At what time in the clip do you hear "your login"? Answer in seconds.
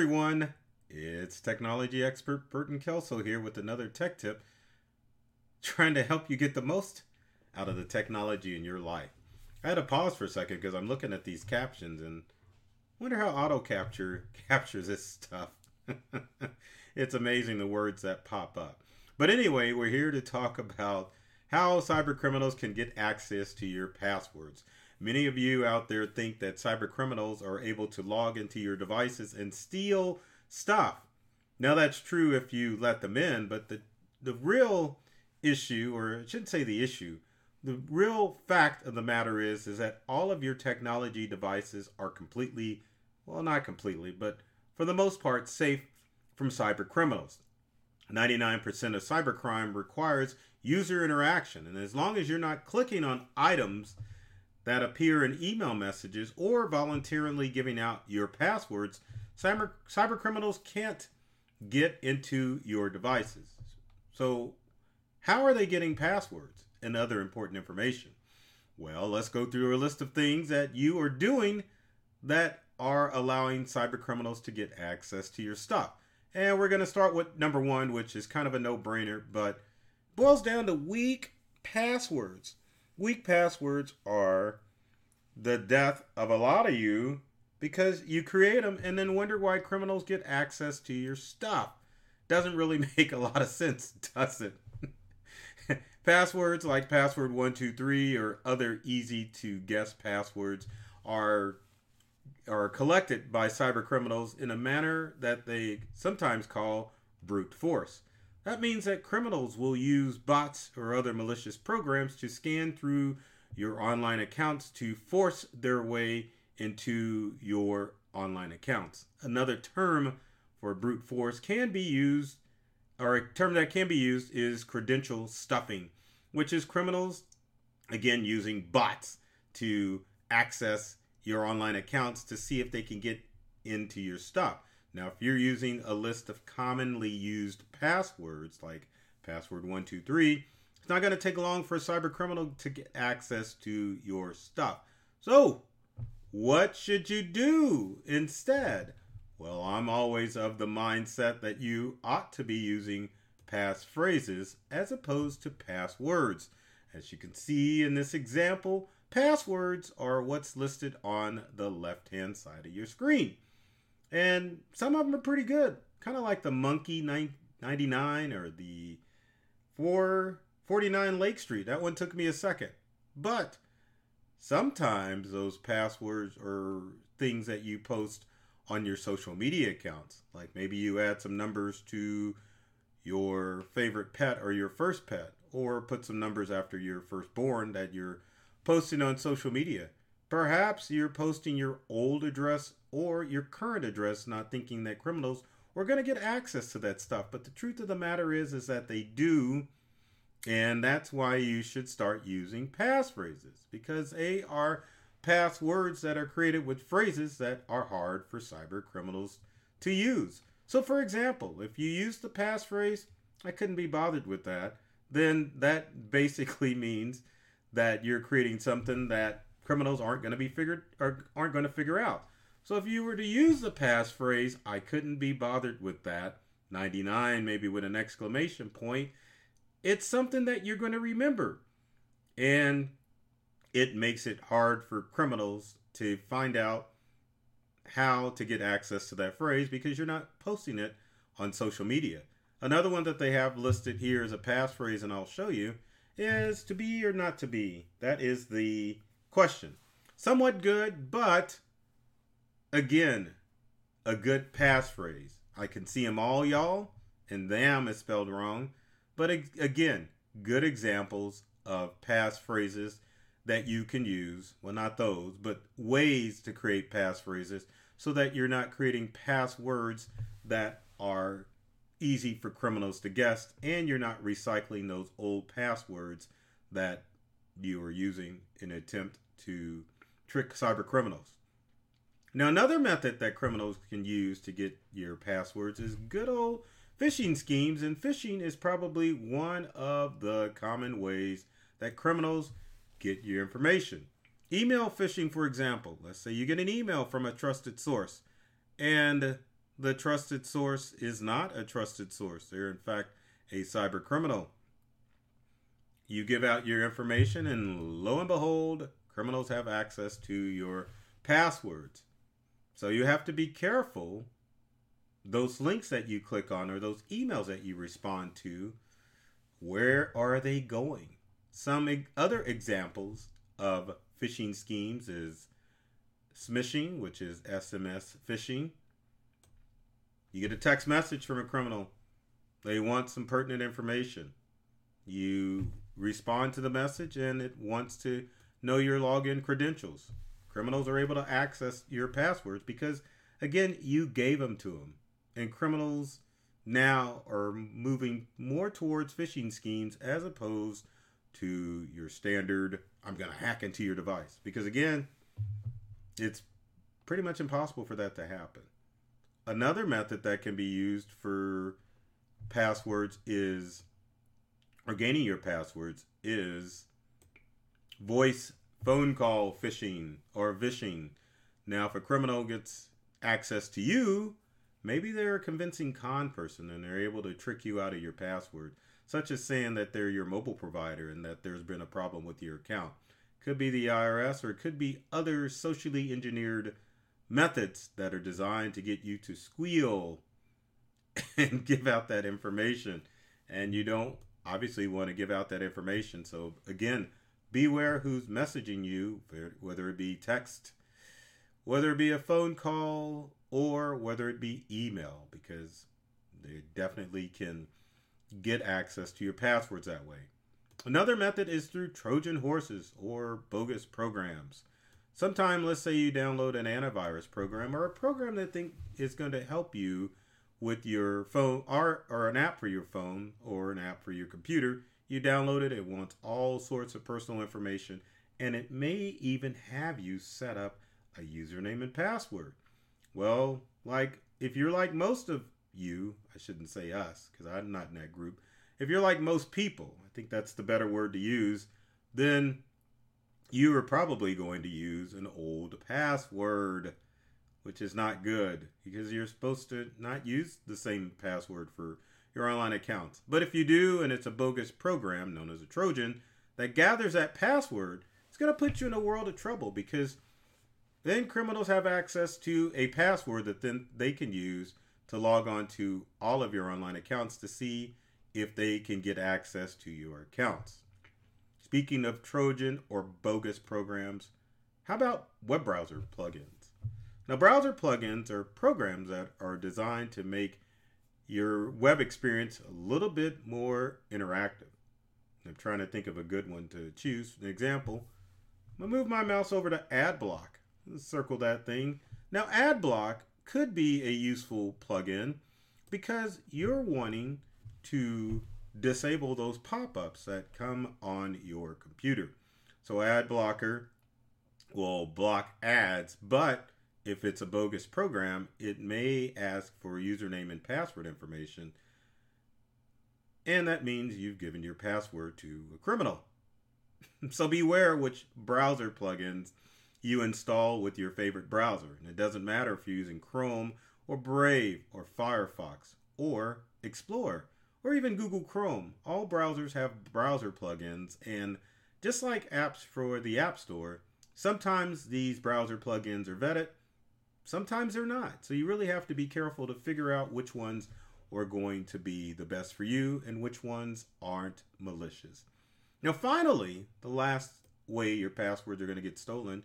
338.78-339.42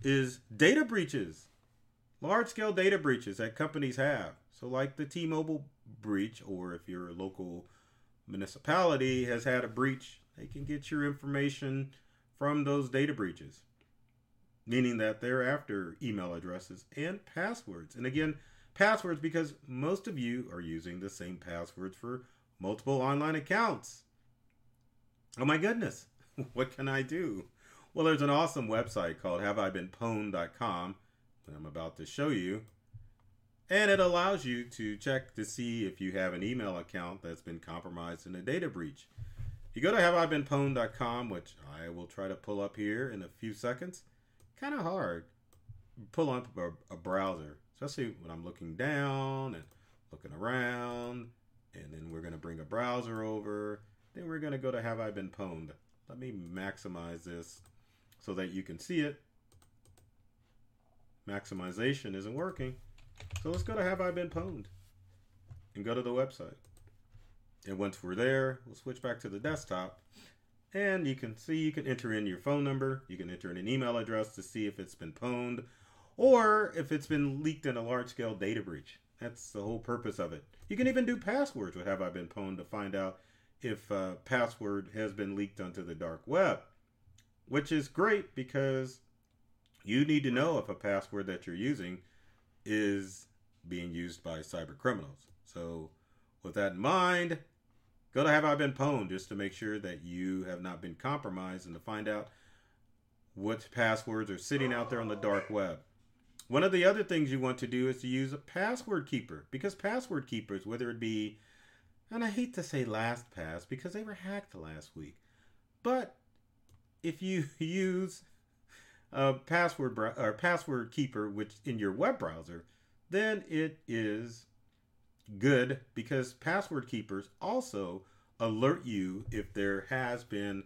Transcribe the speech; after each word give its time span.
is 0.00 0.38
data 0.56 0.84
breaches. 0.84 1.48
Large 2.20 2.50
scale 2.50 2.72
data 2.72 2.98
breaches 2.98 3.38
that 3.38 3.56
companies 3.56 3.96
have. 3.96 4.34
So, 4.52 4.68
like 4.68 4.94
the 4.94 5.04
T 5.04 5.26
Mobile 5.26 5.64
breach, 6.00 6.40
or 6.46 6.72
if 6.72 6.88
your 6.88 7.12
local 7.12 7.66
municipality 8.28 9.24
has 9.24 9.42
had 9.42 9.64
a 9.64 9.68
breach, 9.68 10.20
they 10.36 10.46
can 10.46 10.64
get 10.64 10.88
your 10.92 11.04
information 11.04 11.90
from 12.38 12.62
those 12.62 12.88
data 12.88 13.12
breaches 13.12 13.62
meaning 14.68 14.98
that 14.98 15.20
they're 15.20 15.42
after 15.42 15.96
email 16.02 16.34
addresses 16.34 16.84
and 16.94 17.24
passwords. 17.24 17.96
And 17.96 18.06
again, 18.06 18.36
passwords 18.74 19.18
because 19.18 19.54
most 19.66 20.06
of 20.06 20.18
you 20.18 20.48
are 20.52 20.60
using 20.60 21.00
the 21.00 21.10
same 21.10 21.38
passwords 21.38 21.96
for 21.96 22.22
multiple 22.60 23.00
online 23.00 23.34
accounts. 23.34 24.02
Oh 25.40 25.46
my 25.46 25.56
goodness, 25.56 26.06
what 26.52 26.76
can 26.76 26.86
I 26.86 27.02
do? 27.02 27.46
Well, 27.94 28.04
there's 28.04 28.22
an 28.22 28.30
awesome 28.30 28.68
website 28.68 29.20
called 29.20 29.40
haveibeenpwned.com 29.40 30.94
that 31.46 31.56
I'm 31.56 31.66
about 31.66 31.96
to 31.96 32.06
show 32.06 32.28
you. 32.28 32.62
And 33.70 33.90
it 33.90 34.00
allows 34.00 34.44
you 34.44 34.64
to 34.64 34.96
check 34.96 35.34
to 35.34 35.44
see 35.44 35.86
if 35.86 36.00
you 36.00 36.12
have 36.12 36.32
an 36.32 36.42
email 36.42 36.78
account 36.78 37.22
that's 37.22 37.40
been 37.40 37.58
compromised 37.58 38.26
in 38.26 38.34
a 38.34 38.40
data 38.40 38.68
breach. 38.68 39.08
You 39.74 39.82
go 39.82 39.92
to 39.92 39.98
haveibeenpwned.com, 39.98 41.28
which 41.28 41.54
I 41.80 41.88
will 41.88 42.06
try 42.06 42.28
to 42.28 42.34
pull 42.34 42.60
up 42.60 42.76
here 42.76 43.10
in 43.10 43.22
a 43.22 43.28
few 43.28 43.52
seconds, 43.52 44.02
kind 44.60 44.74
of 44.74 44.80
hard. 44.80 45.24
pull 46.12 46.30
up 46.30 46.46
a, 46.56 46.70
a 46.92 46.96
browser, 46.96 47.58
especially 47.74 48.14
when 48.20 48.30
I'm 48.30 48.44
looking 48.44 48.76
down 48.76 49.54
and 49.54 49.64
looking 50.12 50.32
around. 50.32 51.28
And 51.74 51.92
then 51.92 52.10
we're 52.10 52.20
going 52.20 52.32
to 52.32 52.38
bring 52.38 52.60
a 52.60 52.64
browser 52.64 53.22
over. 53.22 53.80
Then 54.14 54.28
we're 54.28 54.38
going 54.38 54.52
to 54.52 54.58
go 54.58 54.70
to 54.70 54.82
Have 54.82 55.00
I 55.00 55.10
Been 55.10 55.30
Pwned. 55.30 55.70
Let 56.08 56.18
me 56.18 56.32
maximize 56.32 57.24
this 57.24 57.60
so 58.20 58.34
that 58.34 58.50
you 58.50 58.62
can 58.62 58.78
see 58.78 59.00
it. 59.00 59.20
Maximization 61.28 62.14
isn't 62.14 62.34
working. 62.34 62.74
So 63.42 63.50
let's 63.50 63.62
go 63.62 63.74
to 63.74 63.82
Have 63.82 64.00
I 64.00 64.10
Been 64.10 64.30
Pwned 64.30 64.64
and 65.74 65.84
go 65.84 65.94
to 65.94 66.02
the 66.02 66.10
website. 66.10 66.54
And 67.66 67.78
once 67.78 68.02
we're 68.02 68.14
there, 68.14 68.60
we'll 68.64 68.74
switch 68.74 69.02
back 69.02 69.20
to 69.20 69.28
the 69.28 69.38
desktop. 69.38 70.00
And 70.74 71.06
you 71.06 71.14
can 71.14 71.36
see 71.36 71.56
you 71.56 71.72
can 71.72 71.86
enter 71.86 72.12
in 72.12 72.26
your 72.26 72.38
phone 72.38 72.62
number, 72.62 73.02
you 73.08 73.16
can 73.16 73.30
enter 73.30 73.50
in 73.50 73.56
an 73.56 73.68
email 73.68 73.96
address 73.96 74.34
to 74.34 74.42
see 74.42 74.66
if 74.66 74.78
it's 74.78 74.94
been 74.94 75.12
pwned 75.12 75.64
or 76.16 76.72
if 76.76 76.92
it's 76.92 77.06
been 77.06 77.42
leaked 77.42 77.64
in 77.64 77.76
a 77.76 77.82
large 77.82 78.08
scale 78.08 78.34
data 78.34 78.60
breach. 78.60 78.98
That's 79.20 79.50
the 79.50 79.62
whole 79.62 79.78
purpose 79.78 80.18
of 80.18 80.32
it. 80.32 80.44
You 80.68 80.76
can 80.76 80.86
even 80.86 81.06
do 81.06 81.16
passwords 81.16 81.74
with 81.74 81.86
Have 81.86 82.02
I 82.02 82.10
Been 82.10 82.28
Pwned 82.28 82.58
to 82.58 82.64
find 82.64 82.94
out 82.94 83.20
if 83.62 83.90
a 83.90 84.16
password 84.24 84.90
has 84.94 85.12
been 85.12 85.34
leaked 85.34 85.60
onto 85.60 85.84
the 85.84 85.94
dark 85.94 86.22
web, 86.26 86.60
which 87.46 87.72
is 87.72 87.88
great 87.88 88.34
because 88.34 89.00
you 89.84 90.04
need 90.04 90.22
to 90.24 90.30
know 90.30 90.58
if 90.58 90.68
a 90.68 90.74
password 90.74 91.26
that 91.26 91.46
you're 91.46 91.56
using 91.56 91.98
is 92.64 93.26
being 93.66 93.92
used 93.92 94.22
by 94.22 94.38
cyber 94.38 94.76
criminals. 94.76 95.26
So, 95.44 95.90
with 96.42 96.54
that 96.54 96.72
in 96.72 96.78
mind, 96.78 97.38
go 98.14 98.24
to 98.24 98.30
Have 98.30 98.44
I 98.44 98.54
Been 98.54 98.72
Pwned 98.72 99.10
just 99.10 99.28
to 99.28 99.34
make 99.34 99.52
sure 99.52 99.78
that 99.78 100.02
you 100.02 100.44
have 100.44 100.62
not 100.62 100.80
been 100.80 100.94
compromised 100.94 101.66
and 101.66 101.74
to 101.74 101.80
find 101.80 102.08
out 102.08 102.28
what 103.34 103.68
passwords 103.70 104.30
are 104.30 104.38
sitting 104.38 104.72
out 104.72 104.90
there 104.90 105.00
on 105.00 105.08
the 105.08 105.16
dark 105.16 105.48
web. 105.48 105.80
One 106.48 106.64
of 106.64 106.72
the 106.72 106.84
other 106.84 107.04
things 107.04 107.30
you 107.30 107.38
want 107.38 107.58
to 107.58 107.66
do 107.66 107.88
is 107.88 108.00
to 108.00 108.08
use 108.08 108.32
a 108.32 108.38
password 108.38 109.06
keeper 109.06 109.46
because 109.50 109.74
password 109.74 110.26
keepers, 110.26 110.64
whether 110.64 110.90
it 110.90 110.98
be, 110.98 111.38
and 112.10 112.24
I 112.24 112.30
hate 112.30 112.54
to 112.54 112.62
say 112.62 112.84
LastPass 112.84 113.68
because 113.68 113.92
they 113.92 114.02
were 114.02 114.14
hacked 114.14 114.54
last 114.54 114.96
week, 114.96 115.18
but 115.82 116.16
if 117.02 117.22
you 117.22 117.44
use 117.58 118.22
a 119.12 119.34
password 119.34 119.98
or 119.98 120.32
password 120.32 120.90
keeper 120.90 121.28
which 121.28 121.52
in 121.64 121.78
your 121.78 121.92
web 121.92 122.18
browser, 122.18 122.64
then 123.10 123.44
it 123.48 123.78
is 123.86 124.46
good 125.38 125.80
because 125.94 126.32
password 126.34 126.88
keepers 126.88 127.28
also 127.40 128.02
alert 128.40 128.86
you 128.86 129.24
if 129.30 129.52
there 129.52 129.86
has 129.90 130.24
been 130.24 130.64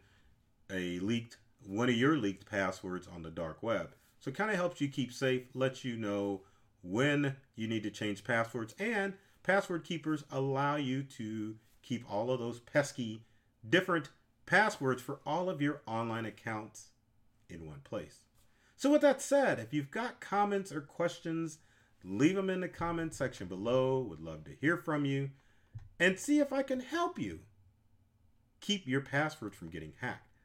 a 0.70 0.98
leaked 1.00 1.38
one 1.66 1.88
of 1.88 1.94
your 1.94 2.16
leaked 2.16 2.48
passwords 2.50 3.06
on 3.06 3.22
the 3.22 3.30
dark 3.30 3.62
web. 3.62 3.94
So 4.20 4.30
it 4.30 4.36
kind 4.36 4.50
of 4.50 4.56
helps 4.56 4.80
you 4.80 4.88
keep 4.88 5.12
safe, 5.12 5.42
lets 5.54 5.84
you 5.84 5.96
know 5.96 6.42
when 6.82 7.36
you 7.54 7.68
need 7.68 7.82
to 7.84 7.90
change 7.90 8.24
passwords, 8.24 8.74
and 8.78 9.14
password 9.42 9.84
keepers 9.84 10.24
allow 10.30 10.76
you 10.76 11.02
to 11.04 11.56
keep 11.82 12.04
all 12.10 12.30
of 12.30 12.40
those 12.40 12.60
pesky 12.60 13.22
different 13.68 14.10
passwords 14.46 15.02
for 15.02 15.20
all 15.24 15.48
of 15.48 15.62
your 15.62 15.82
online 15.86 16.26
accounts 16.26 16.88
in 17.48 17.66
one 17.66 17.80
place. 17.84 18.24
So, 18.76 18.90
with 18.90 19.02
that 19.02 19.22
said, 19.22 19.58
if 19.58 19.72
you've 19.72 19.90
got 19.90 20.20
comments 20.20 20.72
or 20.72 20.80
questions, 20.80 21.58
leave 22.04 22.36
them 22.36 22.50
in 22.50 22.60
the 22.60 22.68
comment 22.68 23.14
section 23.14 23.48
below. 23.48 24.00
Would 24.00 24.20
love 24.20 24.44
to 24.44 24.56
hear 24.60 24.76
from 24.76 25.04
you 25.04 25.30
and 25.98 26.18
see 26.18 26.40
if 26.40 26.52
I 26.52 26.62
can 26.62 26.80
help 26.80 27.18
you 27.18 27.40
keep 28.60 28.86
your 28.86 29.00
passwords 29.00 29.56
from 29.56 29.70
getting 29.70 29.92
hacked. 30.00 30.38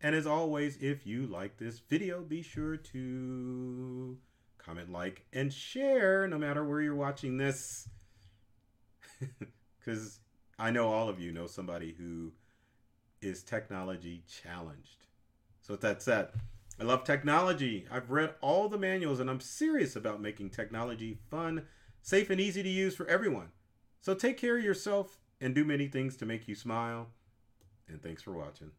And 0.00 0.14
as 0.14 0.26
always, 0.26 0.76
if 0.78 1.06
you 1.06 1.26
like 1.26 1.56
this 1.56 1.78
video, 1.78 2.20
be 2.20 2.42
sure 2.42 2.76
to 2.76 4.18
comment, 4.58 4.92
like, 4.92 5.24
and 5.32 5.52
share 5.52 6.26
no 6.28 6.38
matter 6.38 6.64
where 6.64 6.80
you're 6.80 6.94
watching 6.94 7.36
this. 7.36 7.88
Because 9.78 10.20
I 10.58 10.70
know 10.70 10.88
all 10.88 11.10
of 11.10 11.20
you 11.20 11.30
know 11.30 11.46
somebody 11.46 11.92
who 11.92 12.32
is 13.20 13.42
technology 13.42 14.22
challenged. 14.26 15.04
So, 15.60 15.74
with 15.74 15.82
that 15.82 16.02
said, 16.02 16.28
I 16.80 16.84
love 16.84 17.04
technology. 17.04 17.86
I've 17.90 18.10
read 18.10 18.34
all 18.40 18.68
the 18.68 18.78
manuals 18.78 19.20
and 19.20 19.30
I'm 19.30 19.40
serious 19.40 19.94
about 19.94 20.20
making 20.20 20.50
technology 20.50 21.18
fun, 21.30 21.66
safe, 22.02 22.30
and 22.30 22.40
easy 22.40 22.62
to 22.62 22.68
use 22.68 22.96
for 22.96 23.06
everyone. 23.06 23.48
So, 24.00 24.14
take 24.14 24.36
care 24.36 24.58
of 24.58 24.64
yourself 24.64 25.18
and 25.40 25.54
do 25.54 25.64
many 25.64 25.86
things 25.86 26.16
to 26.16 26.26
make 26.26 26.48
you 26.48 26.54
smile. 26.54 27.08
And 27.88 28.02
thanks 28.02 28.22
for 28.22 28.32
watching. 28.32 28.70